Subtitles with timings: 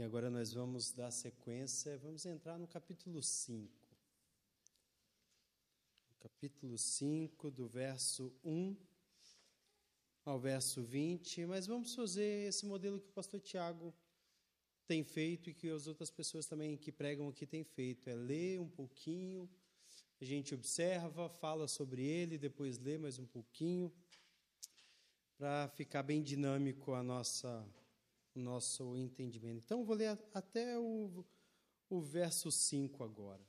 [0.00, 3.70] E agora nós vamos dar sequência, vamos entrar no capítulo 5.
[6.18, 8.74] Capítulo 5, do verso 1
[10.24, 13.92] ao verso 20, mas vamos fazer esse modelo que o pastor Tiago
[14.86, 18.58] tem feito e que as outras pessoas também que pregam aqui têm feito, é ler
[18.58, 19.50] um pouquinho,
[20.18, 23.92] a gente observa, fala sobre ele, depois lê mais um pouquinho,
[25.36, 27.68] para ficar bem dinâmico a nossa,
[28.34, 29.62] o nosso entendimento.
[29.64, 31.24] Então, vou ler até o,
[31.88, 33.44] o verso 5 agora.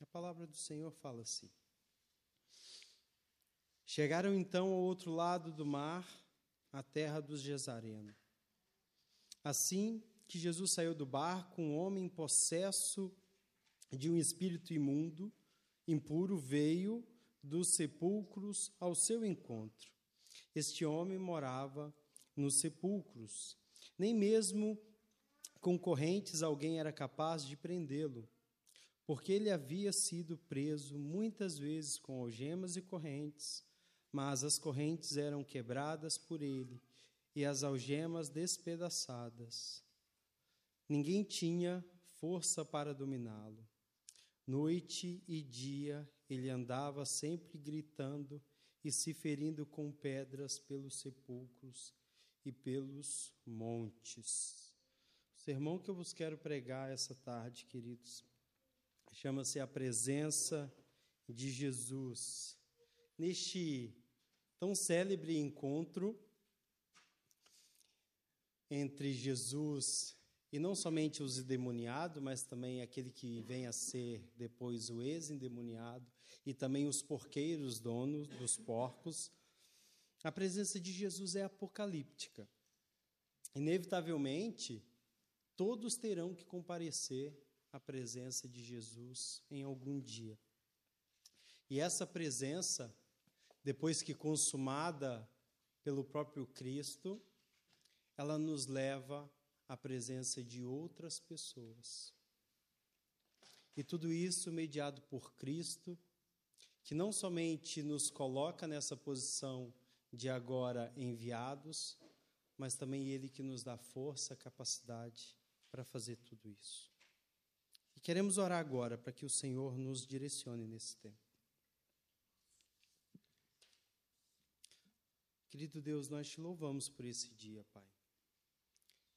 [0.00, 1.50] A palavra do Senhor fala assim.
[3.86, 6.06] Chegaram então ao outro lado do mar,
[6.72, 8.16] a terra dos Gesarenos.
[9.42, 13.14] Assim que Jesus saiu do barco, um homem possesso
[13.92, 15.32] de um espírito imundo,
[15.86, 17.06] impuro, veio
[17.42, 19.92] dos sepulcros ao seu encontro.
[20.54, 21.94] Este homem morava
[22.34, 23.56] nos sepulcros.
[23.98, 24.78] Nem mesmo
[25.60, 28.28] com correntes alguém era capaz de prendê-lo,
[29.06, 33.64] porque ele havia sido preso muitas vezes com algemas e correntes
[34.14, 36.80] mas as correntes eram quebradas por ele
[37.34, 39.82] e as algemas despedaçadas.
[40.88, 41.84] Ninguém tinha
[42.20, 43.66] força para dominá-lo.
[44.46, 48.40] Noite e dia ele andava sempre gritando
[48.84, 51.92] e se ferindo com pedras pelos sepulcros
[52.44, 54.72] e pelos montes.
[55.36, 58.24] O sermão que eu vos quero pregar essa tarde, queridos,
[59.12, 60.72] chama-se A Presença
[61.28, 62.58] de Jesus.
[63.16, 63.94] Neste
[64.58, 66.18] tão célebre encontro
[68.70, 70.16] entre Jesus
[70.52, 76.06] e não somente os endemoniados, mas também aquele que vem a ser depois o ex-endemoniado
[76.46, 79.32] e também os porqueiros donos dos porcos.
[80.24, 82.48] A presença de Jesus é apocalíptica.
[83.54, 84.82] Inevitavelmente,
[85.54, 87.38] todos terão que comparecer
[87.70, 90.36] à presença de Jesus em algum dia.
[91.68, 92.92] E essa presença
[93.62, 95.28] depois que consumada
[95.82, 97.20] pelo próprio Cristo,
[98.16, 99.30] ela nos leva
[99.66, 102.14] à presença de outras pessoas.
[103.76, 105.98] E tudo isso mediado por Cristo,
[106.82, 109.72] que não somente nos coloca nessa posição
[110.14, 111.98] de agora enviados,
[112.56, 115.36] mas também Ele que nos dá força, capacidade
[115.70, 116.92] para fazer tudo isso.
[117.96, 121.24] E queremos orar agora para que o Senhor nos direcione nesse tempo.
[125.48, 127.88] Querido Deus, nós te louvamos por esse dia, Pai.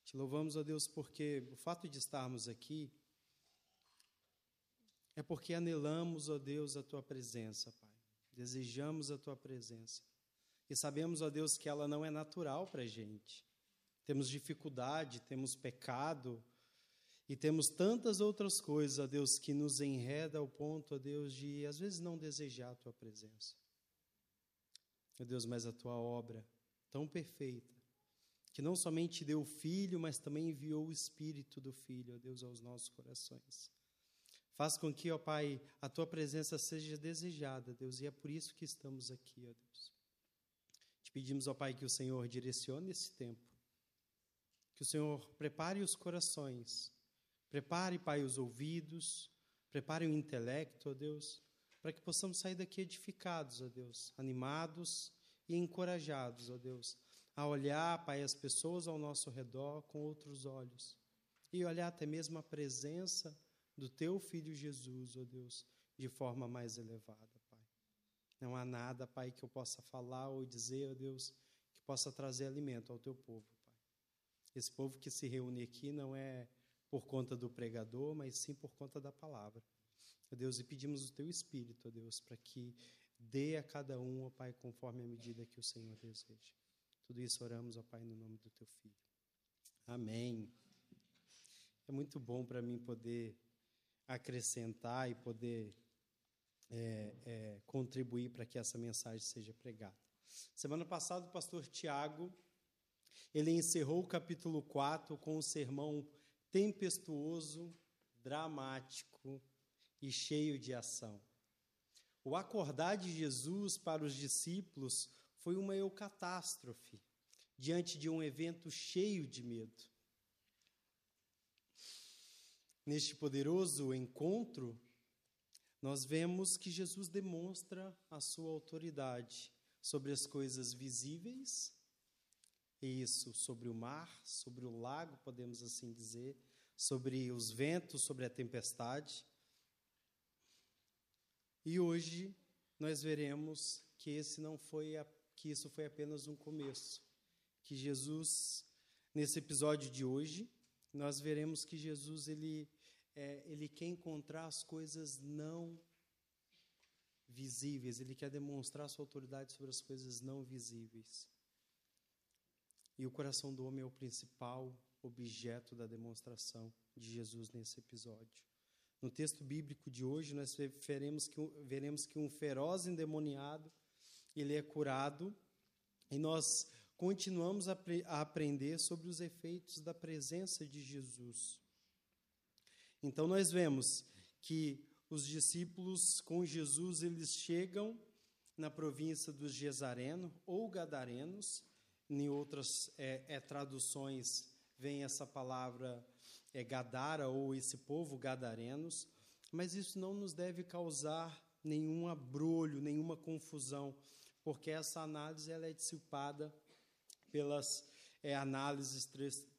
[0.03, 2.91] Te louvamos, ó Deus, porque o fato de estarmos aqui
[5.15, 7.89] é porque anelamos, ó Deus, a tua presença, Pai.
[8.33, 10.03] Desejamos a tua presença.
[10.69, 13.45] E sabemos, ó Deus, que ela não é natural para a gente.
[14.05, 16.43] Temos dificuldade, temos pecado
[17.29, 21.65] e temos tantas outras coisas, ó Deus, que nos enreda ao ponto, ó Deus, de
[21.65, 23.55] às vezes não desejar a tua presença.
[25.19, 26.45] Meu Deus, mas a tua obra
[26.89, 27.75] tão perfeita,
[28.53, 32.43] que não somente deu o Filho, mas também enviou o Espírito do Filho, ó Deus,
[32.43, 33.69] aos nossos corações.
[34.55, 38.55] Faz com que, ó Pai, a tua presença seja desejada, Deus, e é por isso
[38.55, 39.96] que estamos aqui, ó Deus.
[41.17, 43.41] Pedimos, ó Pai, que o Senhor direcione esse tempo,
[44.75, 46.93] que o Senhor prepare os corações,
[47.49, 49.31] prepare, Pai, os ouvidos,
[49.71, 51.41] prepare o intelecto, ó Deus,
[51.81, 55.11] para que possamos sair daqui edificados, ó Deus, animados
[55.49, 56.95] e encorajados, ó Deus,
[57.35, 60.95] a olhar, Pai, as pessoas ao nosso redor com outros olhos
[61.51, 63.35] e olhar até mesmo a presença
[63.75, 65.65] do Teu Filho Jesus, ó Deus,
[65.97, 67.36] de forma mais elevada.
[68.39, 71.33] Não há nada, Pai, que eu possa falar ou dizer, ó Deus,
[71.75, 73.71] que possa trazer alimento ao Teu povo, Pai.
[74.55, 76.47] Esse povo que se reúne aqui não é
[76.89, 79.63] por conta do pregador, mas sim por conta da palavra.
[80.31, 82.75] Ó Deus, e pedimos o teu Espírito, ó Deus, para que
[83.19, 86.53] dê a cada um, ó Pai, conforme a medida que o Senhor deseja.
[87.05, 88.95] Tudo isso oramos, ó Pai, no nome do teu Filho.
[89.85, 90.51] Amém.
[91.87, 93.37] É muito bom para mim poder
[94.07, 95.73] acrescentar e poder
[96.69, 99.95] é, é, contribuir para que essa mensagem seja pregada.
[100.53, 102.33] Semana passada, o pastor Tiago,
[103.33, 106.07] ele encerrou o capítulo 4 com um sermão
[106.51, 107.73] tempestuoso,
[108.23, 109.41] dramático,
[110.01, 111.19] e cheio de ação.
[112.23, 116.99] O acordar de Jesus para os discípulos foi uma eucatástrofe
[117.57, 119.83] diante de um evento cheio de medo.
[122.85, 124.79] Neste poderoso encontro,
[125.81, 129.51] nós vemos que Jesus demonstra a sua autoridade
[129.81, 131.73] sobre as coisas visíveis,
[132.81, 136.35] isso sobre o mar, sobre o lago, podemos assim dizer,
[136.75, 139.25] sobre os ventos, sobre a tempestade.
[141.65, 142.35] E hoje
[142.79, 147.01] nós veremos que esse não foi a, que isso foi apenas um começo,
[147.63, 148.65] que Jesus
[149.13, 150.49] nesse episódio de hoje
[150.93, 152.69] nós veremos que Jesus ele
[153.17, 155.77] é, ele quer encontrar as coisas não
[157.27, 161.27] visíveis, ele quer demonstrar sua autoridade sobre as coisas não visíveis.
[162.97, 164.71] E o coração do homem é o principal
[165.01, 168.43] objeto da demonstração de Jesus nesse episódio.
[169.01, 170.55] No texto bíblico de hoje, nós
[170.85, 173.71] veremos que, veremos que um feroz endemoniado,
[174.35, 175.35] ele é curado,
[176.11, 181.59] e nós continuamos a, a aprender sobre os efeitos da presença de Jesus.
[183.01, 184.03] Então nós vemos
[184.41, 187.97] que os discípulos com Jesus, eles chegam
[188.57, 191.63] na província dos Gesareno ou Gadarenos,
[192.09, 196.03] em outras é, é, traduções vem essa palavra
[196.53, 199.07] é, Gadara ou esse povo Gadarenos,
[199.51, 203.95] mas isso não nos deve causar nenhum abrolho, nenhuma confusão,
[204.43, 206.53] porque essa análise ela é dissipada
[207.31, 207.87] pelas
[208.27, 209.05] é, análises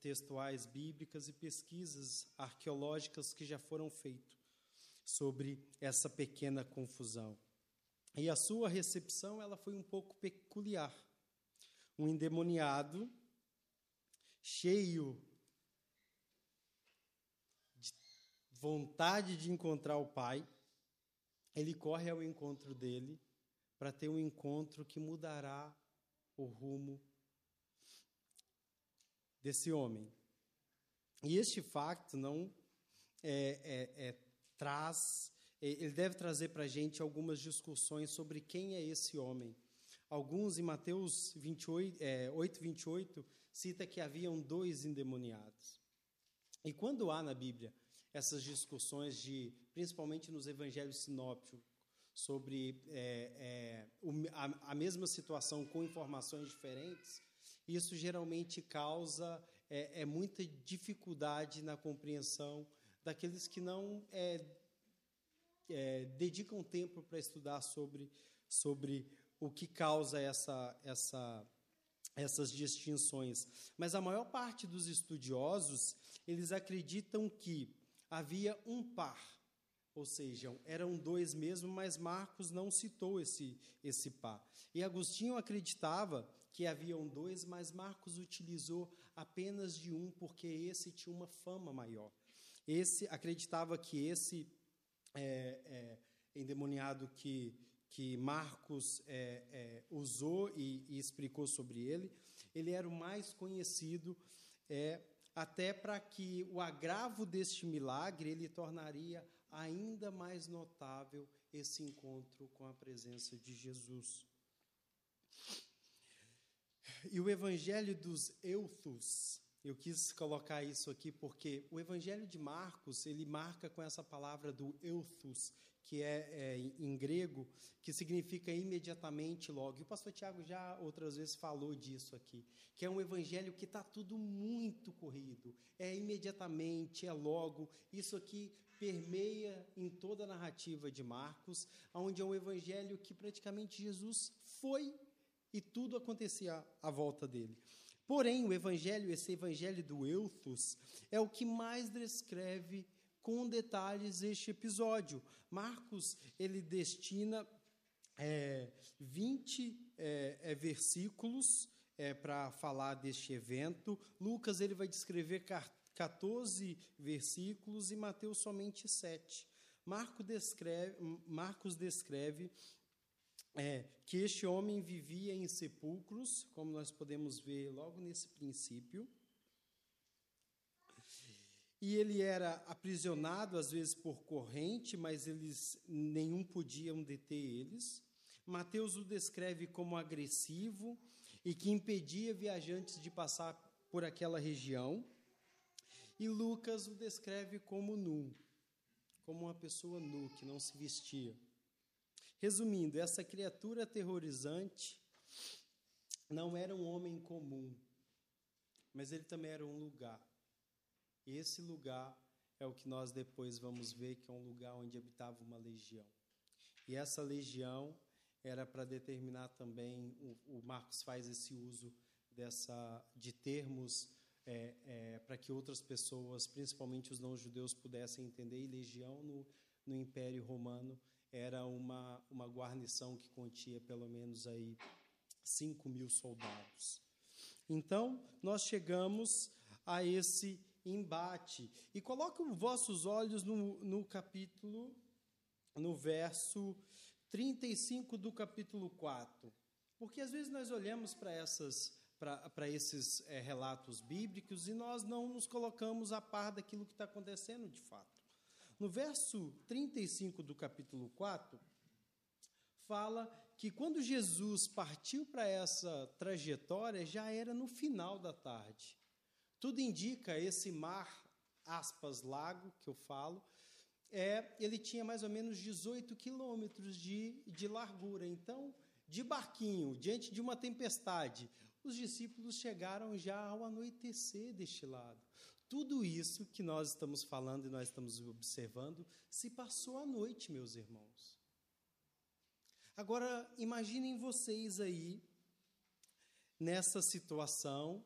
[0.02, 4.36] textuais bíblicas e pesquisas arqueológicas que já foram feitas
[5.02, 7.34] sobre essa pequena confusão.
[8.14, 10.94] E a sua recepção ela foi um pouco peculiar.
[11.98, 13.10] Um endemoniado
[14.42, 15.18] cheio
[17.80, 17.90] de
[18.60, 20.46] vontade de encontrar o pai,
[21.56, 23.18] ele corre ao encontro dele
[23.78, 25.74] para ter um encontro que mudará
[26.36, 27.00] o rumo
[29.42, 30.12] desse homem.
[31.22, 32.52] E este facto não
[33.22, 33.60] é,
[33.96, 34.16] é, é,
[34.56, 39.56] traz, ele deve trazer para a gente algumas discussões sobre quem é esse homem.
[40.08, 45.80] Alguns, em Mateus 28, é, 8, 28, cita que haviam dois endemoniados.
[46.64, 47.72] E quando há na Bíblia
[48.14, 51.78] essas discussões de, principalmente nos evangelhos sinópticos,
[52.18, 57.22] sobre é, é, a, a, mesma situação com informações diferentes,
[57.76, 62.66] isso geralmente causa é, é muita dificuldade na compreensão
[63.04, 64.44] daqueles que não é,
[65.68, 68.10] é, dedicam tempo para estudar sobre,
[68.48, 69.06] sobre
[69.40, 71.46] o que causa essa, essa,
[72.16, 73.46] essas distinções.
[73.76, 77.74] Mas a maior parte dos estudiosos, eles acreditam que
[78.10, 79.20] havia um par,
[79.94, 84.46] ou seja, eram dois mesmo, mas Marcos não citou esse, esse par.
[84.74, 86.28] E Agostinho acreditava
[86.58, 92.10] que haviam dois, mas Marcos utilizou apenas de um, porque esse tinha uma fama maior.
[92.66, 94.44] Esse acreditava que esse
[95.14, 95.98] é, é,
[96.34, 97.54] endemoniado que,
[97.88, 102.10] que Marcos é, é usou e, e, explicou sobre ele,
[102.52, 104.16] ele era o mais conhecido,
[104.68, 105.00] é,
[105.36, 112.66] até para que o agravo deste milagre ele tornaria ainda mais notável esse encontro com
[112.66, 114.26] a presença de Jesus.
[117.10, 123.06] E o evangelho dos euthos, eu quis colocar isso aqui porque o evangelho de Marcos,
[123.06, 125.52] ele marca com essa palavra do euthos,
[125.84, 127.48] que é, é, em grego,
[127.82, 129.78] que significa imediatamente logo.
[129.78, 132.44] E o pastor Tiago já outras vezes falou disso aqui,
[132.76, 137.70] que é um evangelho que está tudo muito corrido, é imediatamente, é logo.
[137.92, 143.82] Isso aqui permeia em toda a narrativa de Marcos, onde é um evangelho que praticamente
[143.82, 144.94] Jesus foi
[145.52, 147.56] e tudo acontecia à volta dele.
[148.06, 150.78] Porém, o evangelho, esse evangelho do Euthus,
[151.10, 152.86] é o que mais descreve
[153.22, 155.22] com detalhes este episódio.
[155.50, 157.46] Marcos, ele destina
[158.16, 163.98] é, 20 é, é, versículos é, para falar deste evento.
[164.18, 165.44] Lucas, ele vai descrever
[165.94, 169.46] 14 versículos e Mateus somente 7.
[169.84, 172.50] Marcos descreve, Marcos descreve
[173.54, 179.08] é, que este homem vivia em sepulcros, como nós podemos ver logo nesse princípio.
[181.80, 188.02] E ele era aprisionado, às vezes, por corrente, mas eles nenhum podiam deter eles.
[188.44, 190.98] Mateus o descreve como agressivo
[191.44, 193.54] e que impedia viajantes de passar
[193.90, 195.04] por aquela região.
[196.18, 198.34] E Lucas o descreve como nu,
[199.22, 201.36] como uma pessoa nu, que não se vestia.
[202.40, 205.00] Resumindo, essa criatura aterrorizante
[206.30, 207.74] não era um homem comum,
[208.94, 210.20] mas ele também era um lugar.
[211.26, 212.16] E esse lugar
[212.60, 216.06] é o que nós depois vamos ver que é um lugar onde habitava uma legião.
[216.86, 217.94] E essa legião
[218.42, 221.92] era para determinar também, o, o, Marcos faz esse uso
[222.30, 224.10] dessa de termos
[224.46, 228.60] é, é, para que outras pessoas, principalmente os não-judeus, pudessem entender.
[228.60, 229.46] E legião no,
[229.84, 230.98] no Império Romano
[231.32, 234.76] era uma, uma guarnição que continha pelo menos aí
[235.42, 237.02] 5 mil soldados.
[237.68, 239.50] Então, nós chegamos
[239.84, 241.70] a esse embate.
[241.94, 244.94] E coloque os vossos olhos no, no capítulo,
[245.74, 246.76] no verso
[247.30, 249.52] 35 do capítulo 4.
[249.98, 255.28] Porque às vezes nós olhamos para essas para esses é, relatos bíblicos e nós não
[255.28, 258.17] nos colocamos a par daquilo que está acontecendo de fato.
[258.78, 261.58] No verso 35 do capítulo 4,
[262.86, 268.96] fala que quando Jesus partiu para essa trajetória, já era no final da tarde.
[269.58, 271.28] Tudo indica esse mar,
[271.66, 273.42] aspas, lago, que eu falo,
[274.12, 278.24] é, ele tinha mais ou menos 18 quilômetros de, de largura.
[278.24, 278.72] Então,
[279.08, 281.50] de barquinho, diante de uma tempestade,
[281.82, 285.20] os discípulos chegaram já ao anoitecer deste lado.
[285.68, 290.74] Tudo isso que nós estamos falando e nós estamos observando se passou à noite, meus
[290.74, 291.38] irmãos.
[292.96, 295.22] Agora, imaginem vocês aí,
[296.58, 298.04] nessa situação,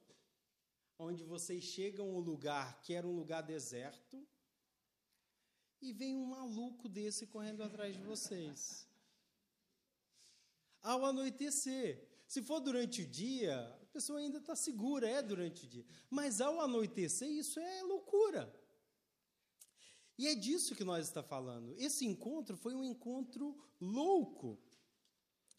[0.98, 4.26] onde vocês chegam a um lugar que era um lugar deserto,
[5.80, 8.88] e vem um maluco desse correndo atrás de vocês.
[10.80, 13.56] Ao anoitecer, se for durante o dia,
[13.92, 15.84] pessoa ainda está segura, é durante o dia.
[16.08, 18.52] Mas ao anoitecer, isso é loucura.
[20.18, 21.74] E é disso que nós está falando.
[21.78, 24.58] Esse encontro foi um encontro louco.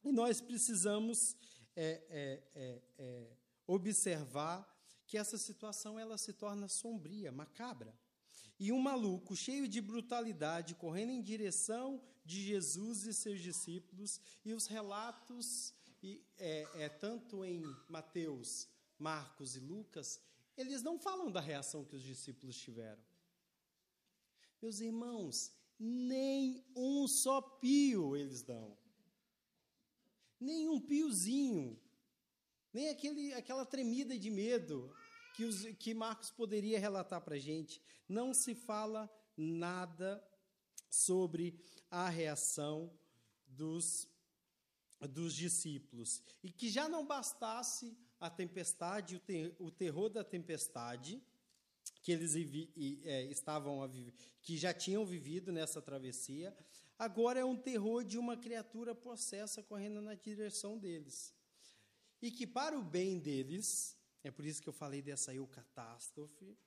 [0.04, 1.36] E nós precisamos
[1.76, 3.38] é, é, é, é
[3.68, 4.70] observar
[5.06, 7.94] que essa situação ela se torna sombria, macabra.
[8.60, 14.54] E um maluco cheio de brutalidade correndo em direção de Jesus e seus discípulos, e
[14.54, 15.74] os relatos,
[16.04, 18.68] e, é, é, tanto em Mateus,
[19.00, 20.20] Marcos e Lucas,
[20.58, 23.02] eles não falam da reação que os discípulos tiveram.
[24.62, 28.78] Meus irmãos, nem um só pio eles dão.
[30.40, 31.80] Nem um piozinho.
[32.74, 34.94] Nem aquele, aquela tremida de medo
[35.36, 37.82] que, os, que Marcos poderia relatar para a gente.
[38.10, 40.22] Não se fala nada
[40.90, 42.92] sobre a reação
[43.48, 44.08] dos,
[45.08, 46.22] dos discípulos.
[46.44, 51.22] E que já não bastasse a tempestade, o, ter, o terror da tempestade,
[52.02, 52.36] que eles
[53.04, 56.56] é, estavam a viver, que já tinham vivido nessa travessia,
[56.98, 61.34] agora é um terror de uma criatura possessa correndo na direção deles.
[62.22, 66.58] E que para o bem deles, é por isso que eu falei dessa eucatástrofe.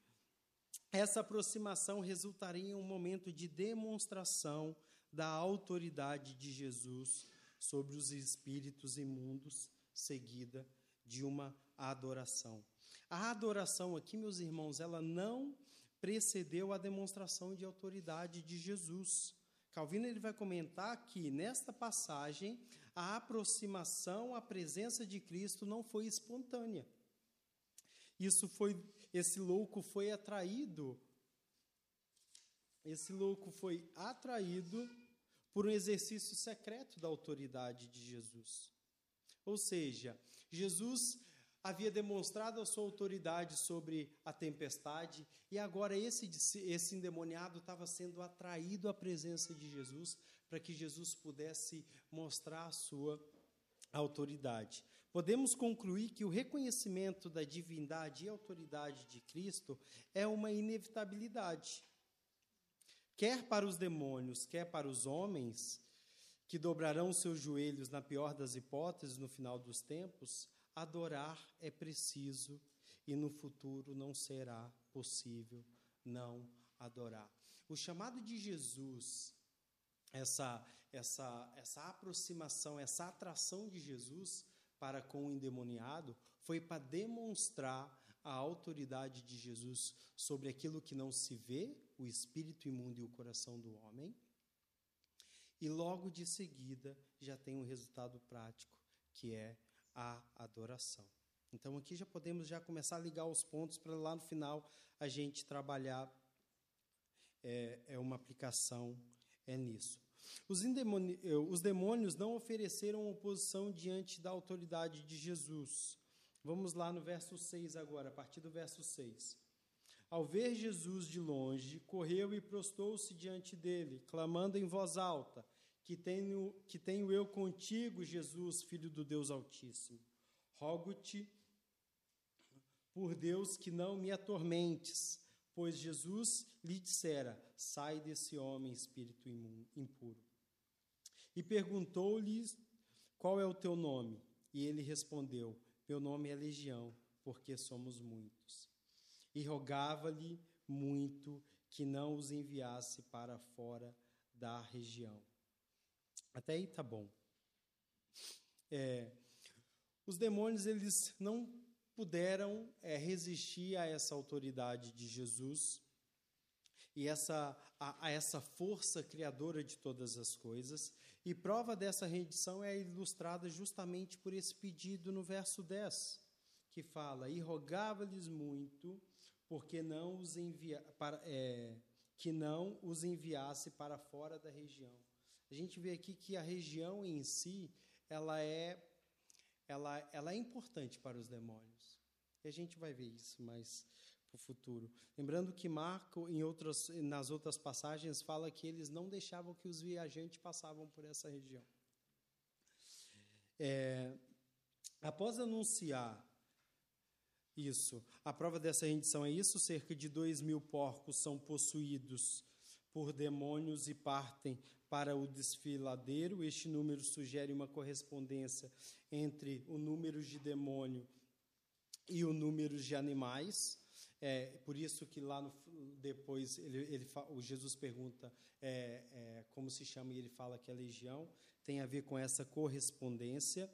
[0.93, 4.77] Essa aproximação resultaria em um momento de demonstração
[5.11, 7.27] da autoridade de Jesus
[7.67, 10.67] sobre os espíritos imundos, seguida
[11.05, 12.65] de uma adoração.
[13.11, 15.55] A adoração aqui, meus irmãos, ela não
[16.01, 19.35] precedeu a demonstração de autoridade de Jesus.
[19.73, 22.59] Calvino ele vai comentar que nesta passagem
[22.95, 26.87] a aproximação à presença de Cristo não foi espontânea.
[28.19, 28.81] Isso foi,
[29.13, 30.99] esse louco foi atraído,
[32.85, 34.89] esse louco foi atraído
[35.57, 38.71] por um exercício secreto da autoridade de Jesus.
[39.43, 40.15] Ou seja,
[40.53, 41.19] Jesus
[41.65, 46.29] havia demonstrado a sua autoridade sobre a tempestade e agora esse,
[46.71, 52.73] esse endemoniado estava sendo atraído à presença de Jesus para que Jesus pudesse mostrar a
[52.73, 53.19] sua
[53.95, 54.85] autoridade
[55.17, 59.81] podemos concluir que o reconhecimento da divindade e autoridade de Cristo
[60.13, 61.83] é uma inevitabilidade.
[63.17, 65.81] Quer para os demônios, quer para os homens,
[66.47, 72.61] que dobrarão seus joelhos na pior das hipóteses no final dos tempos, adorar é preciso
[73.07, 75.65] e no futuro não será possível
[76.05, 76.47] não
[76.79, 77.29] adorar.
[77.69, 79.35] O chamado de Jesus,
[80.13, 84.45] essa, essa, essa aproximação, essa atração de Jesus,
[84.79, 87.91] para com o endemoniado foi para demonstrar
[88.23, 93.09] a autoridade de Jesus sobre aquilo que não se vê, o espírito imundo e o
[93.09, 94.15] coração do homem.
[95.61, 98.75] E logo de seguida já tem um resultado prático,
[99.13, 99.57] que é
[99.95, 101.07] a adoração.
[101.53, 104.69] Então aqui já podemos já começar a ligar os pontos para lá no final
[105.01, 106.13] a gente trabalhar
[107.43, 108.99] é, é uma aplicação
[109.47, 110.01] é nisso.
[110.49, 115.99] Os, eh, os demônios não ofereceram oposição diante da autoridade de Jesus.
[116.43, 119.37] Vamos lá no verso 6 agora, a partir do verso 6.
[120.09, 125.45] Ao ver Jesus de longe, correu e prostou-se diante dele, clamando em voz alta:
[125.85, 130.01] que tenho, que tenho eu contigo, Jesus, filho do Deus Altíssimo.
[130.59, 131.29] Rogo-te,
[132.93, 135.21] por Deus que não me atormentes,
[135.55, 139.29] pois Jesus lhe dissera: Sai desse homem, espírito
[139.77, 140.21] impuro.
[141.35, 142.45] E perguntou-lhe:
[143.19, 144.23] Qual é o teu nome?
[144.53, 145.57] E ele respondeu:
[145.89, 148.76] Meu nome é Legião, porque somos muitos.
[149.37, 153.95] E rogava-lhe muito que não os enviasse para fora
[154.35, 155.23] da região.
[156.33, 157.07] Até aí tá bom.
[158.71, 159.13] É,
[160.07, 161.53] os demônios eles não
[161.95, 165.83] puderam é, resistir a essa autoridade de Jesus
[166.95, 170.95] e essa, a, a, essa força criadora de todas as coisas.
[171.27, 176.19] E prova dessa rendição é ilustrada justamente por esse pedido no verso 10,
[176.73, 178.99] que fala: E rogava-lhes muito,
[179.49, 181.77] porque não os envia, para, é,
[182.19, 184.93] que não os enviasse para fora da região.
[185.51, 187.71] A gente vê aqui que a região em si,
[188.09, 188.83] ela é,
[189.69, 192.01] ela, ela é importante para os demônios.
[192.43, 193.87] E a gente vai ver isso mais
[194.29, 194.91] para o futuro.
[195.17, 199.81] Lembrando que Marco, em outras, nas outras passagens, fala que eles não deixavam que os
[199.81, 201.65] viajantes passavam por essa região.
[203.59, 204.17] É,
[205.01, 206.26] após anunciar
[207.57, 212.45] isso, a prova dessa rendição é isso: cerca de dois mil porcos são possuídos
[212.93, 214.59] por demônios e partem
[214.89, 216.43] para o desfiladeiro.
[216.43, 218.71] Este número sugere uma correspondência
[219.11, 221.07] entre o número de demônio
[222.09, 223.79] e o número de animais.
[224.21, 225.53] É, por isso que lá no,
[225.99, 228.33] depois ele, ele, o Jesus pergunta
[228.63, 231.29] é, é, como se chama e ele fala que é legião.
[231.65, 233.71] Tem a ver com essa correspondência.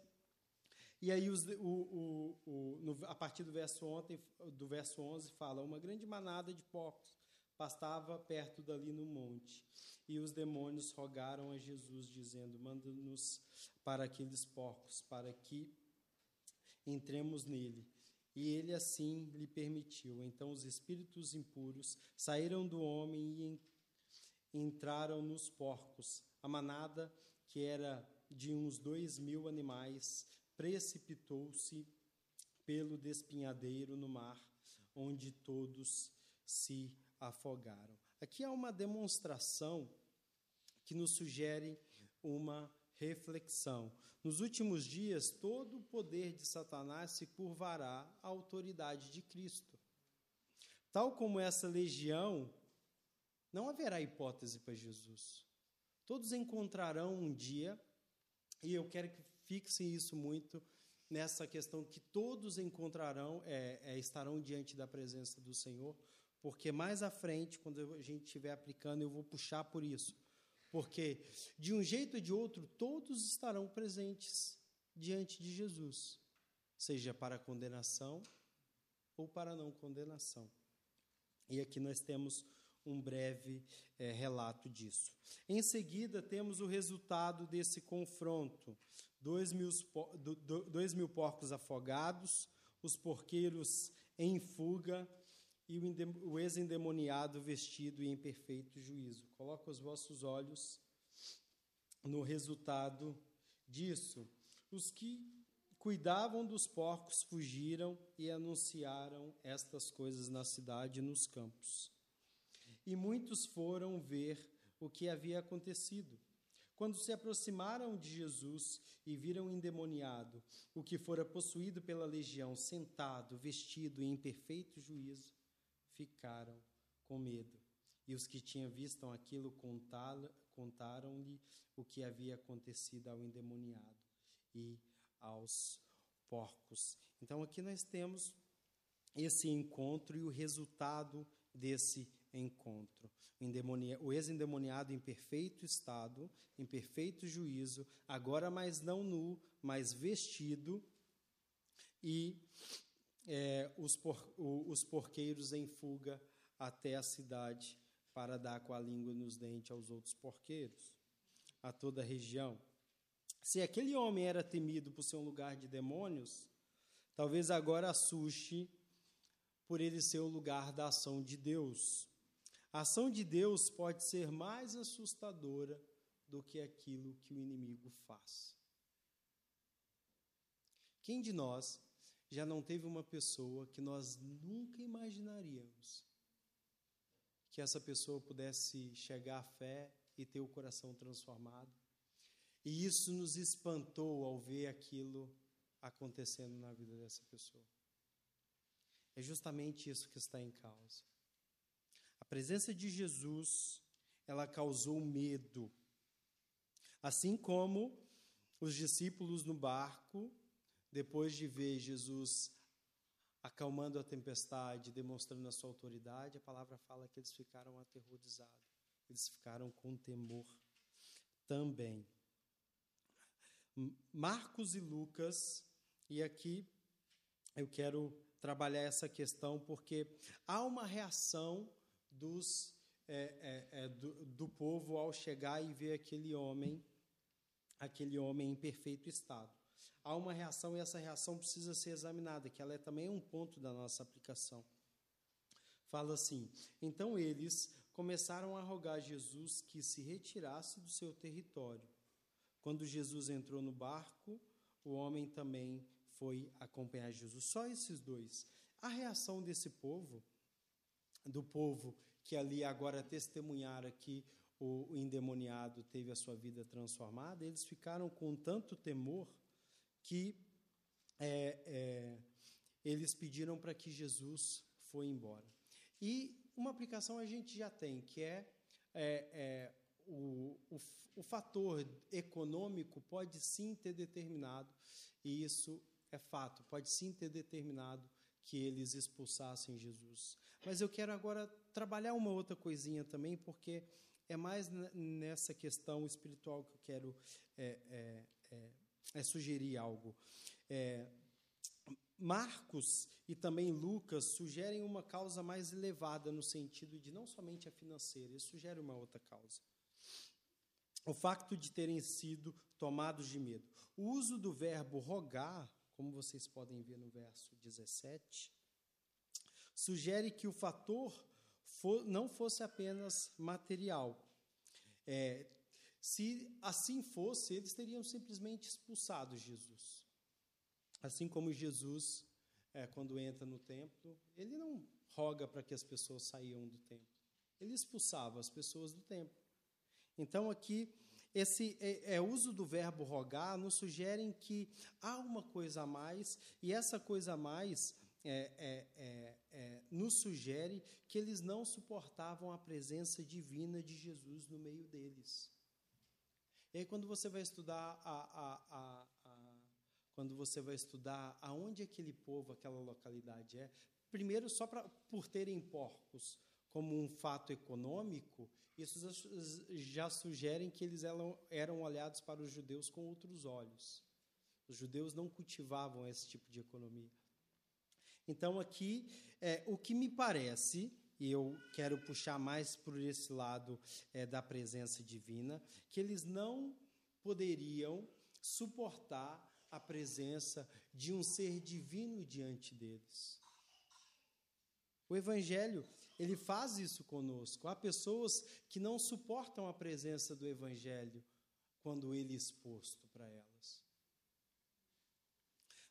[1.02, 5.32] E aí, os, o, o, o, no, a partir do verso, ontem, do verso 11,
[5.32, 7.18] fala: Uma grande manada de porcos
[7.58, 9.64] pastava perto dali no monte.
[10.08, 13.40] E os demônios rogaram a Jesus, dizendo: Manda-nos
[13.82, 15.68] para aqueles porcos, para que
[16.86, 17.84] entremos nele.
[18.36, 20.22] E ele assim lhe permitiu.
[20.22, 23.60] Então os espíritos impuros saíram do homem e
[24.54, 26.22] entraram nos porcos.
[26.40, 27.12] A manada,
[27.48, 30.28] que era de uns dois mil animais,
[30.62, 31.84] precipitou-se
[32.64, 34.40] pelo despinhadeiro no mar,
[34.94, 36.08] onde todos
[36.46, 37.98] se afogaram.
[38.20, 39.90] Aqui há uma demonstração
[40.84, 41.76] que nos sugere
[42.22, 43.92] uma reflexão.
[44.22, 49.76] Nos últimos dias, todo o poder de Satanás se curvará à autoridade de Cristo.
[50.92, 52.48] Tal como essa legião,
[53.52, 55.44] não haverá hipótese para Jesus.
[56.06, 57.76] Todos encontrarão um dia,
[58.62, 60.62] e eu quero que fixe isso muito
[61.10, 65.94] nessa questão que todos encontrarão, é, é, estarão diante da presença do Senhor,
[66.40, 70.16] porque mais à frente, quando a gente estiver aplicando, eu vou puxar por isso.
[70.70, 71.20] Porque,
[71.58, 74.58] de um jeito ou de outro, todos estarão presentes
[74.96, 76.18] diante de Jesus,
[76.78, 78.22] seja para condenação
[79.18, 80.50] ou para não condenação.
[81.46, 82.46] E aqui nós temos
[82.84, 83.62] um breve
[83.98, 85.14] é, relato disso.
[85.48, 88.76] Em seguida, temos o resultado desse confronto:
[89.20, 89.70] dois mil,
[90.70, 92.48] dois mil porcos afogados,
[92.82, 95.08] os porqueiros em fuga
[95.68, 95.80] e
[96.24, 99.26] o ex-endemoniado vestido em perfeito juízo.
[99.36, 100.80] Coloca os vossos olhos
[102.04, 103.16] no resultado
[103.68, 104.28] disso.
[104.70, 105.20] Os que
[105.78, 111.90] cuidavam dos porcos fugiram e anunciaram estas coisas na cidade e nos campos.
[112.86, 114.44] E muitos foram ver
[114.80, 116.18] o que havia acontecido.
[116.74, 120.42] Quando se aproximaram de Jesus e viram o endemoniado,
[120.74, 125.32] o que fora possuído pela legião, sentado, vestido em perfeito juízo,
[125.90, 126.60] ficaram
[127.06, 127.60] com medo.
[128.08, 129.52] E os que tinham visto aquilo
[130.54, 131.40] contaram-lhe
[131.76, 133.96] o que havia acontecido ao endemoniado
[134.54, 134.76] e
[135.20, 135.80] aos
[136.28, 136.98] porcos.
[137.20, 138.34] Então aqui nós temos
[139.14, 143.10] esse encontro e o resultado desse encontro.
[144.00, 150.82] O ex-endemoniado em perfeito estado, em perfeito juízo, agora mais não nu, mas vestido,
[152.02, 152.36] e
[153.26, 156.20] é, os, por, os porqueiros em fuga
[156.58, 157.78] até a cidade
[158.12, 160.92] para dar com a língua nos dentes aos outros porqueiros,
[161.62, 162.60] a toda a região.
[163.42, 166.48] Se aquele homem era temido por ser um lugar de demônios,
[167.16, 168.70] talvez agora assuste
[169.66, 172.08] por ele ser o lugar da ação de Deus.
[172.72, 175.80] A ação de Deus pode ser mais assustadora
[176.26, 178.56] do que aquilo que o inimigo faz.
[181.02, 181.80] Quem de nós
[182.30, 186.02] já não teve uma pessoa que nós nunca imaginaríamos
[187.50, 191.70] que essa pessoa pudesse chegar à fé e ter o coração transformado.
[192.64, 195.30] E isso nos espantou ao ver aquilo
[195.82, 197.64] acontecendo na vida dessa pessoa.
[199.14, 201.02] É justamente isso que está em causa.
[202.32, 203.78] Presença de Jesus,
[204.26, 205.70] ela causou medo.
[207.02, 207.94] Assim como
[208.58, 210.32] os discípulos no barco,
[210.90, 212.50] depois de ver Jesus
[213.42, 218.72] acalmando a tempestade, demonstrando a sua autoridade, a palavra fala que eles ficaram aterrorizados,
[219.10, 220.46] eles ficaram com temor
[221.46, 222.06] também.
[224.10, 225.62] Marcos e Lucas,
[226.08, 226.66] e aqui
[227.54, 230.10] eu quero trabalhar essa questão porque
[230.48, 231.70] há uma reação
[232.12, 232.74] dos,
[233.08, 236.84] é, é, é, do, do povo ao chegar e ver aquele homem,
[237.78, 239.50] aquele homem em perfeito estado.
[240.04, 243.60] Há uma reação e essa reação precisa ser examinada, que ela é também um ponto
[243.60, 244.64] da nossa aplicação.
[245.88, 251.86] Fala assim: então eles começaram a rogar a Jesus que se retirasse do seu território.
[252.62, 254.40] Quando Jesus entrou no barco,
[254.84, 257.44] o homem também foi acompanhar Jesus.
[257.44, 258.46] Só esses dois.
[258.80, 260.22] A reação desse povo,
[261.24, 264.24] do povo que ali agora testemunhara que
[264.58, 269.28] o, endemoniado teve a sua vida transformada, eles ficaram com tanto temor
[270.02, 270.36] que
[271.18, 272.18] é, é,
[272.84, 275.44] eles pediram para que Jesus foi embora.
[276.00, 278.48] E uma aplicação a gente já tem, que é,
[278.94, 279.72] é, é
[280.06, 280.78] o, o,
[281.16, 284.68] o fator econômico pode sim ter determinado,
[285.24, 285.80] e isso
[286.10, 288.08] é fato, pode sim ter determinado
[288.44, 290.38] que eles expulsassem Jesus.
[290.64, 293.82] Mas eu quero agora trabalhar uma outra coisinha também, porque
[294.28, 297.16] é mais nessa questão espiritual que eu quero
[297.56, 298.70] é, é, é,
[299.14, 300.14] é sugerir algo.
[300.70, 301.06] É,
[302.18, 307.72] Marcos e também Lucas sugerem uma causa mais elevada no sentido de não somente a
[307.72, 309.60] financeira, eles sugerem uma outra causa.
[311.04, 313.66] O facto de terem sido tomados de medo.
[313.96, 318.52] O uso do verbo rogar, como vocês podem ver no verso 17,
[319.74, 321.12] sugere que o fator
[321.64, 324.18] for, não fosse apenas material.
[325.06, 325.46] É,
[326.00, 330.04] se assim fosse, eles teriam simplesmente expulsado Jesus.
[331.02, 332.24] Assim como Jesus,
[332.72, 337.06] é, quando entra no templo, ele não roga para que as pessoas saiam do templo.
[337.60, 339.40] Ele expulsava as pessoas do templo.
[340.18, 340.92] Então, aqui,
[341.34, 344.68] esse é, é, uso do verbo rogar nos sugere que
[345.00, 350.14] há uma coisa a mais, e essa coisa a mais é, é, é, é, nos
[350.14, 355.50] sugere que eles não suportavam a presença divina de Jesus no meio deles.
[356.72, 359.06] E aí, quando você vai estudar a, a, a,
[360.14, 363.70] quando você vai estudar aonde aquele povo, aquela localidade é,
[364.10, 366.38] primeiro só pra, por terem porcos
[366.72, 368.98] como um fato econômico, isso
[369.70, 374.02] já sugere que eles eram, olhados para os judeus com outros olhos.
[374.66, 377.10] Os judeus não cultivavam esse tipo de economia.
[378.26, 379.06] Então, aqui,
[379.40, 383.78] é, o que me parece, e eu quero puxar mais por esse lado
[384.14, 386.74] é, da presença divina, que eles não
[387.22, 388.08] poderiam
[388.40, 393.40] suportar a presença de um ser divino diante deles.
[395.08, 395.86] O Evangelho,
[396.22, 397.66] ele faz isso conosco.
[397.66, 401.22] Há pessoas que não suportam a presença do Evangelho
[401.80, 403.82] quando ele é exposto para elas.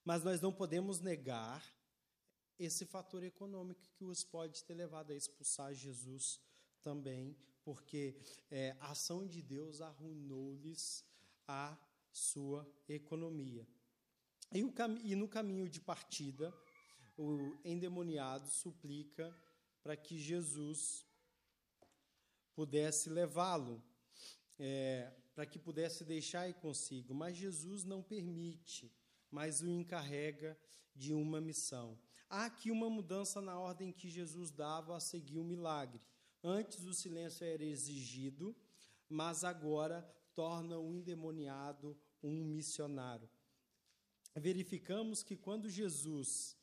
[0.06, 1.62] Mas nós não podemos negar
[2.58, 6.40] esse fator econômico que os pode ter levado a expulsar Jesus
[6.82, 8.16] também, porque
[8.50, 11.04] é, a ação de Deus arruinou-lhes
[11.46, 11.78] a
[12.10, 13.68] sua economia.
[14.54, 16.54] E, o, e no caminho de partida,
[17.18, 19.36] o endemoniado suplica
[19.84, 21.06] para que Jesus
[22.54, 23.84] pudesse levá-lo,
[24.60, 27.14] é, para que pudesse deixar ir consigo.
[27.14, 28.94] Mas Jesus não permite,
[29.30, 30.58] mas o encarrega
[30.96, 31.98] de uma missão.
[32.30, 36.02] Há aqui uma mudança na ordem que Jesus dava a seguir o milagre.
[36.44, 38.56] Antes o silêncio era exigido,
[39.10, 40.02] mas agora
[40.34, 43.30] torna o endemoniado um missionário.
[44.36, 46.58] Verificamos que quando Jesus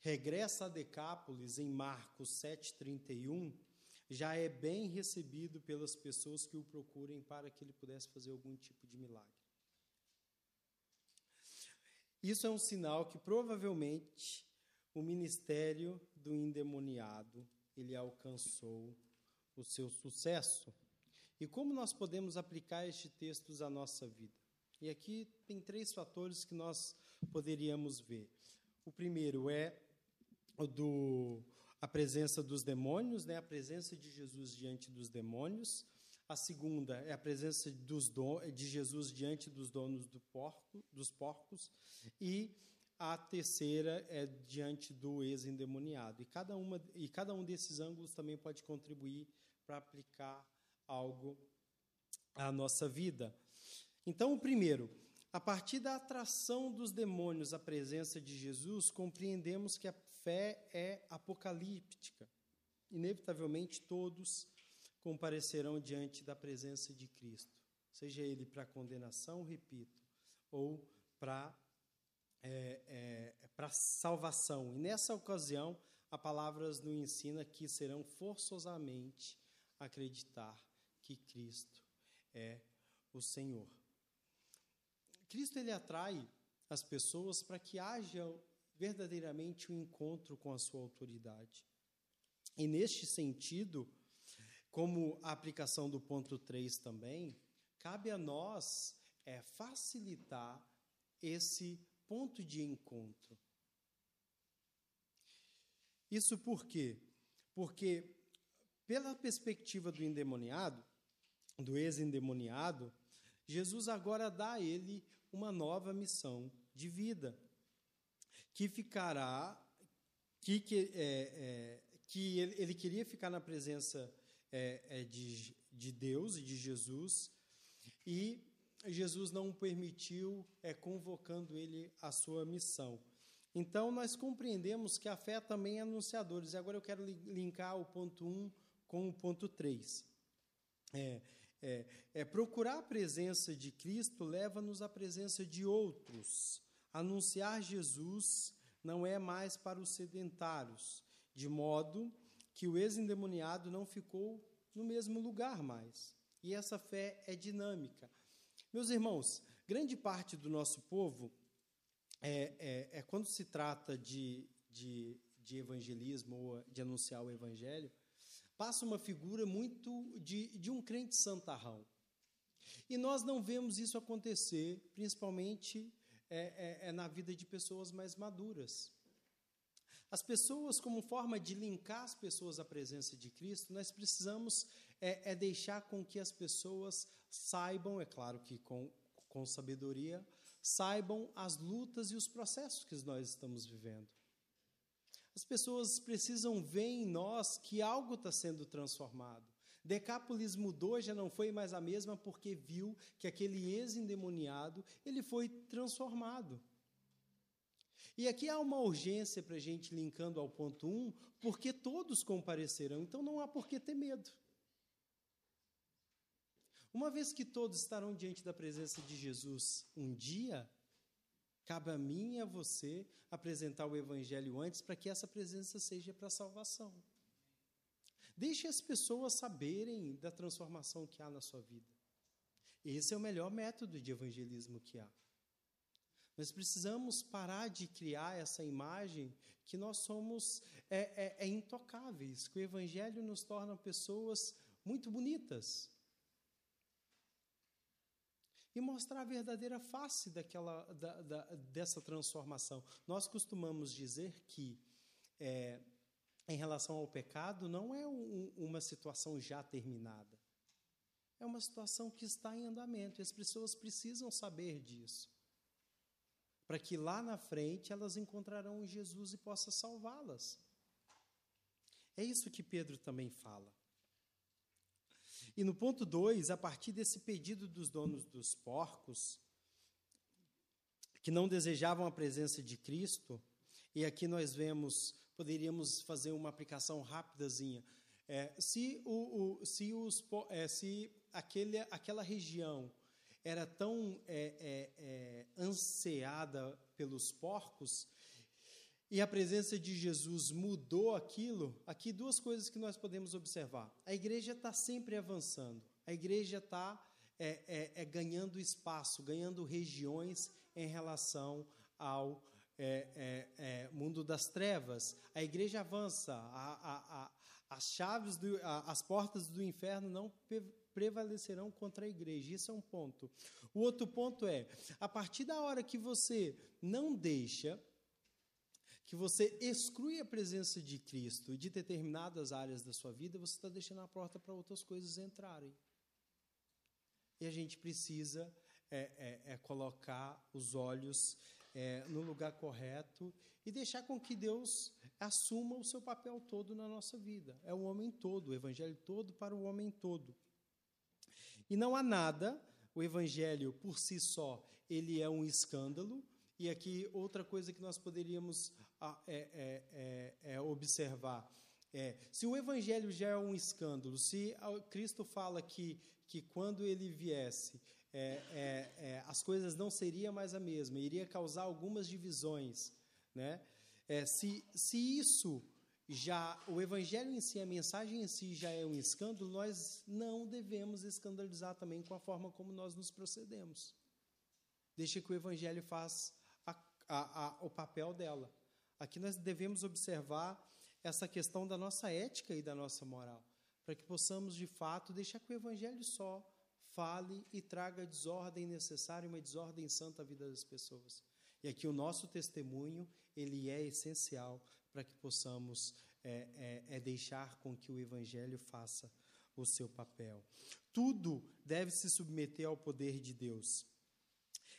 [0.00, 3.52] regressa a Decápolis em Marcos 7:31,
[4.08, 8.56] já é bem recebido pelas pessoas que o procurem para que ele pudesse fazer algum
[8.56, 9.28] tipo de milagre.
[12.22, 14.44] Isso é um sinal que provavelmente
[14.94, 18.96] o ministério do endemoniado ele alcançou
[19.56, 20.72] o seu sucesso.
[21.38, 24.32] E como nós podemos aplicar este texto à nossa vida?
[24.80, 26.96] E aqui tem três fatores que nós
[27.30, 28.28] poderíamos ver.
[28.84, 29.76] O primeiro é
[30.64, 31.42] do
[31.80, 33.36] a presença dos demônios, né?
[33.36, 35.84] A presença de Jesus diante dos demônios.
[36.28, 38.10] A segunda é a presença dos
[38.54, 41.70] de Jesus diante dos donos do porco, dos porcos.
[42.20, 42.56] E
[42.98, 46.22] a terceira é diante do ex-endemoniado.
[46.22, 49.28] E cada, uma, e cada um desses ângulos também pode contribuir
[49.66, 50.44] para aplicar
[50.86, 51.36] algo
[52.34, 53.34] à nossa vida.
[54.06, 54.90] Então, o primeiro,
[55.36, 61.02] a partir da atração dos demônios à presença de Jesus, compreendemos que a fé é
[61.10, 62.26] apocalíptica.
[62.90, 64.48] Inevitavelmente, todos
[65.02, 67.54] comparecerão diante da presença de Cristo,
[67.92, 70.00] seja ele para condenação, repito,
[70.50, 70.82] ou
[71.18, 71.54] para
[72.42, 74.74] é, é, para salvação.
[74.74, 75.78] E nessa ocasião,
[76.10, 79.38] a palavra nos ensina que serão forçosamente
[79.78, 80.58] acreditar
[81.02, 81.84] que Cristo
[82.32, 82.58] é
[83.12, 83.68] o Senhor.
[85.36, 86.26] Cristo ele atrai
[86.70, 88.24] as pessoas para que haja
[88.74, 91.62] verdadeiramente um encontro com a sua autoridade.
[92.56, 93.86] E neste sentido,
[94.70, 97.38] como a aplicação do ponto 3 também,
[97.80, 98.96] cabe a nós
[99.26, 100.58] é, facilitar
[101.20, 103.36] esse ponto de encontro.
[106.10, 106.98] Isso por quê?
[107.52, 108.08] Porque,
[108.86, 110.82] pela perspectiva do endemoniado,
[111.58, 112.90] do ex-endemoniado,
[113.46, 117.38] Jesus agora dá a ele uma nova missão de vida,
[118.52, 119.60] que ficará,
[120.40, 124.12] que, que, é, é, que ele, ele, queria ficar na presença
[124.52, 127.30] é, é de, de Deus e de Jesus,
[128.06, 128.42] e
[128.86, 133.00] Jesus não o permitiu, é, convocando ele à sua missão.
[133.54, 136.52] Então, nós compreendemos que a fé também é anunciadores.
[136.52, 138.52] E agora eu quero linkar o ponto 1
[138.86, 140.04] com o ponto 3.
[140.92, 141.20] É,
[141.62, 146.62] é, é, procurar a presença de Cristo leva-nos à presença de outros.
[146.92, 151.02] Anunciar Jesus não é mais para os sedentários,
[151.34, 152.12] de modo
[152.54, 154.42] que o ex-endemoniado não ficou
[154.74, 156.14] no mesmo lugar mais.
[156.42, 158.10] E essa fé é dinâmica.
[158.72, 161.32] Meus irmãos, grande parte do nosso povo,
[162.22, 167.90] é, é, é quando se trata de, de, de evangelismo ou de anunciar o evangelho,
[168.56, 171.84] passa uma figura muito de, de um crente santarrão.
[172.88, 175.92] E nós não vemos isso acontecer, principalmente
[176.30, 178.92] é, é, é, na vida de pessoas mais maduras.
[180.10, 184.66] As pessoas, como forma de linkar as pessoas à presença de Cristo, nós precisamos
[185.00, 188.90] é, é deixar com que as pessoas saibam, é claro que com,
[189.28, 190.24] com sabedoria,
[190.62, 194.08] saibam as lutas e os processos que nós estamos vivendo.
[195.36, 199.46] As pessoas precisam ver em nós que algo está sendo transformado.
[199.84, 205.50] Decápolis mudou, já não foi mais a mesma porque viu que aquele ex-endemoniado ele foi
[205.50, 206.58] transformado.
[208.16, 213.02] E aqui há uma urgência para a gente linkando ao ponto 1, porque todos comparecerão,
[213.02, 214.30] então não há por que ter medo.
[216.94, 220.66] Uma vez que todos estarão diante da presença de Jesus um dia,
[221.66, 226.14] cabe a mim e a você apresentar o Evangelho antes para que essa presença seja
[226.14, 226.94] para salvação.
[228.36, 231.90] Deixe as pessoas saberem da transformação que há na sua vida.
[232.84, 235.08] Esse é o melhor método de evangelismo que há.
[236.36, 239.34] Nós precisamos parar de criar essa imagem
[239.66, 245.90] que nós somos é, é, é intocáveis, que o Evangelho nos torna pessoas muito bonitas,
[248.76, 252.84] e mostrar a verdadeira face daquela, da, da, dessa transformação.
[253.06, 254.78] Nós costumamos dizer que,
[255.40, 255.80] é,
[256.46, 260.38] em relação ao pecado, não é um, uma situação já terminada.
[261.40, 265.30] É uma situação que está em andamento e as pessoas precisam saber disso.
[266.66, 270.60] Para que lá na frente elas encontrarão Jesus e possa salvá-las.
[272.14, 273.72] É isso que Pedro também fala.
[275.56, 279.40] E no ponto 2, a partir desse pedido dos donos dos porcos,
[281.22, 283.42] que não desejavam a presença de Cristo,
[283.94, 287.82] e aqui nós vemos, poderíamos fazer uma aplicação rapidazinha.
[288.28, 292.92] É, se, o, o, se, os, é, se aquele, aquela região
[293.42, 298.06] era tão é, é, é ansiada pelos porcos,
[299.10, 303.92] e a presença de Jesus mudou aquilo, aqui duas coisas que nós podemos observar.
[304.04, 307.00] A igreja está sempre avançando, a igreja está
[307.38, 311.66] é, é, é, ganhando espaço, ganhando regiões em relação
[311.98, 312.42] ao
[312.78, 315.16] é, é, é, mundo das trevas.
[315.34, 317.30] A igreja avança, a, a, a,
[317.70, 320.32] as chaves, do, as portas do inferno não
[320.92, 322.54] prevalecerão contra a igreja.
[322.54, 323.30] Isso é um ponto.
[323.74, 324.66] O outro ponto é,
[324.98, 327.80] a partir da hora que você não deixa
[329.06, 333.68] que você exclui a presença de Cristo de determinadas áreas da sua vida, você está
[333.68, 335.72] deixando a porta para outras coisas entrarem.
[337.40, 338.52] E a gente precisa
[338.90, 341.38] é, é, é colocar os olhos
[341.72, 343.32] é, no lugar correto
[343.64, 347.56] e deixar com que Deus assuma o seu papel todo na nossa vida.
[347.62, 350.34] É o homem todo, o evangelho todo para o homem todo.
[351.70, 352.60] E não há nada,
[352.92, 356.24] o evangelho por si só, ele é um escândalo.
[356.58, 358.72] E aqui outra coisa que nós poderíamos
[359.26, 361.48] é, é, é, é observar
[361.92, 364.54] é, se o evangelho já é um escândalo, se
[364.90, 367.80] Cristo fala que, que quando ele viesse,
[368.12, 372.92] é, as coisas não seriam mais a mesma, iria causar algumas divisões,
[373.34, 373.60] né?
[374.26, 375.62] Se, se isso
[376.08, 380.46] já, o evangelho em si, a mensagem em si já é um escândalo, nós não
[380.46, 383.94] devemos escandalizar também com a forma como nós nos procedemos.
[384.96, 386.32] Deixa que o evangelho faz
[386.64, 386.76] a,
[387.08, 388.50] a, a, o papel dela.
[388.98, 390.60] Aqui nós devemos observar
[391.02, 393.44] essa questão da nossa ética e da nossa moral,
[393.84, 396.44] para que possamos de fato deixar que o evangelho só
[396.94, 401.22] fale e traga a desordem necessária, uma desordem santa à vida das pessoas.
[401.62, 406.48] E aqui o nosso testemunho, ele é essencial para que possamos é,
[406.88, 409.12] é, é deixar com que o Evangelho faça
[409.56, 410.42] o seu papel.
[410.92, 413.86] Tudo deve se submeter ao poder de Deus.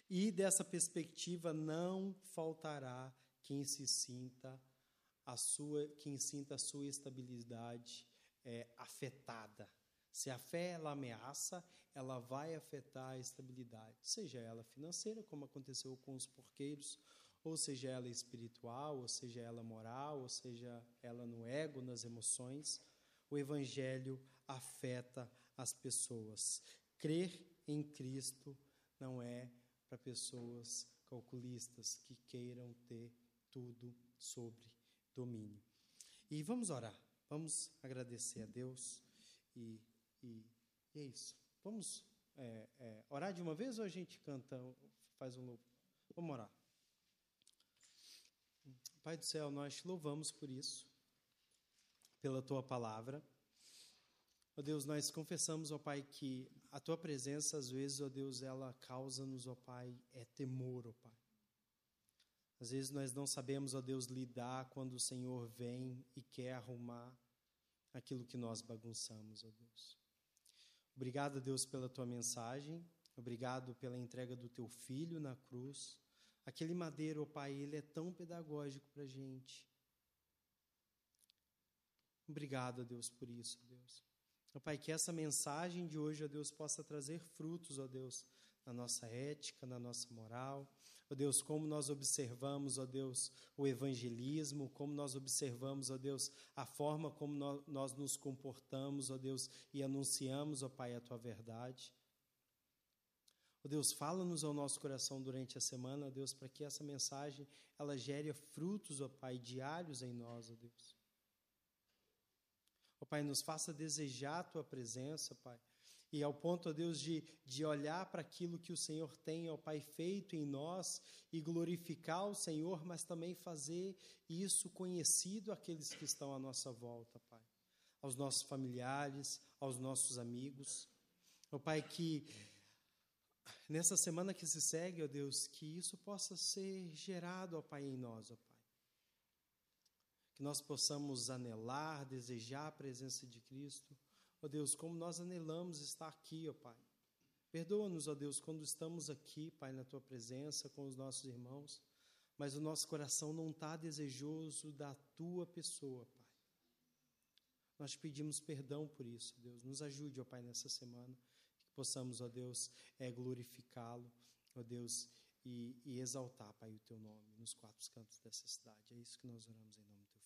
[0.10, 3.14] E dessa perspectiva não faltará
[3.48, 4.62] quem se sinta
[5.26, 8.06] a sua, quem sinta a sua estabilidade
[8.44, 9.70] é, afetada.
[10.12, 11.64] Se a fé ela ameaça,
[11.96, 17.00] ela vai afetar a estabilidade, seja ela financeira, como aconteceu com os porqueiros,
[17.42, 22.82] ou seja ela espiritual, ou seja ela moral, ou seja ela no ego, nas emoções.
[23.32, 26.62] O evangelho afeta as pessoas.
[26.98, 28.58] Crer em Cristo
[29.00, 29.50] não é
[29.88, 33.10] para pessoas calculistas que queiram ter
[33.58, 34.72] tudo sobre
[35.15, 35.60] domínio.
[36.30, 36.96] E vamos orar,
[37.28, 39.04] vamos agradecer a Deus
[39.56, 39.82] e,
[40.22, 40.46] e,
[40.93, 41.36] e é isso.
[41.63, 44.56] Vamos é, é, orar de uma vez ou a gente canta,
[45.17, 45.65] faz um louvor?
[46.15, 46.52] Vamos orar.
[49.02, 50.88] Pai do céu, nós te louvamos por isso,
[52.22, 53.24] pela tua palavra.
[54.56, 58.72] Ó Deus, nós confessamos, ó Pai, que a tua presença, às vezes, ó Deus, ela
[58.82, 61.17] causa-nos, ó Pai, é temor, ó Pai.
[62.60, 67.15] Às vezes nós não sabemos, ó Deus, lidar quando o Senhor vem e quer arrumar
[67.93, 69.98] aquilo que nós bagunçamos, ó Deus.
[70.96, 72.84] Obrigado, Deus, pela tua mensagem.
[73.15, 75.98] Obrigado pela entrega do teu filho na cruz.
[76.46, 79.67] Aquele madeiro, ó Pai, ele é tão pedagógico para a gente.
[82.28, 84.04] Obrigado, Deus, por isso, Deus.
[84.54, 88.26] Ó Pai, que essa mensagem de hoje, ó Deus, possa trazer frutos, ó Deus,
[88.65, 90.67] na nossa ética, na nossa moral,
[91.10, 96.65] Ó Deus, como nós observamos, ó Deus, o evangelismo, como nós observamos, ó Deus, a
[96.65, 101.93] forma como nós nos comportamos, ó Deus, e anunciamos, ó Pai, a tua verdade.
[103.63, 107.48] Ó Deus, fala-nos ao nosso coração durante a semana, ó Deus, para que essa mensagem
[107.80, 110.98] ela gere frutos, ó Pai, diários em nós, ó Deus.
[113.00, 115.58] Ó Pai, nos faça desejar a tua presença, Pai.
[116.12, 119.58] E ao ponto, ó Deus, de, de olhar para aquilo que o Senhor tem, ó
[119.58, 123.96] Pai, feito em nós e glorificar o Senhor, mas também fazer
[124.30, 127.43] isso conhecido àqueles que estão à nossa volta, Pai.
[128.02, 130.88] Aos nossos familiares, aos nossos amigos.
[131.52, 132.26] Ó Pai, que
[133.67, 137.98] nessa semana que se segue, ó Deus, que isso possa ser gerado, ó Pai, em
[137.98, 138.56] nós, ó Pai.
[140.36, 143.98] Que nós possamos anelar, desejar a presença de Cristo
[144.41, 146.78] Ó Deus, como nós anelamos estar aqui, ó Pai.
[147.52, 151.82] Perdoa-nos, ó Deus, quando estamos aqui, Pai, na tua presença com os nossos irmãos,
[152.38, 156.26] mas o nosso coração não está desejoso da tua pessoa, Pai.
[157.80, 159.63] Nós te pedimos perdão por isso, Deus.
[159.63, 161.15] Nos ajude, ó Pai, nessa semana,
[161.63, 162.69] que possamos, ó Deus,
[163.00, 164.12] é, glorificá-lo,
[164.56, 165.10] ó Deus,
[165.45, 168.82] e, e exaltar, Pai, o teu nome nos quatro cantos dessa cidade.
[168.91, 170.17] É isso que nós oramos em nome do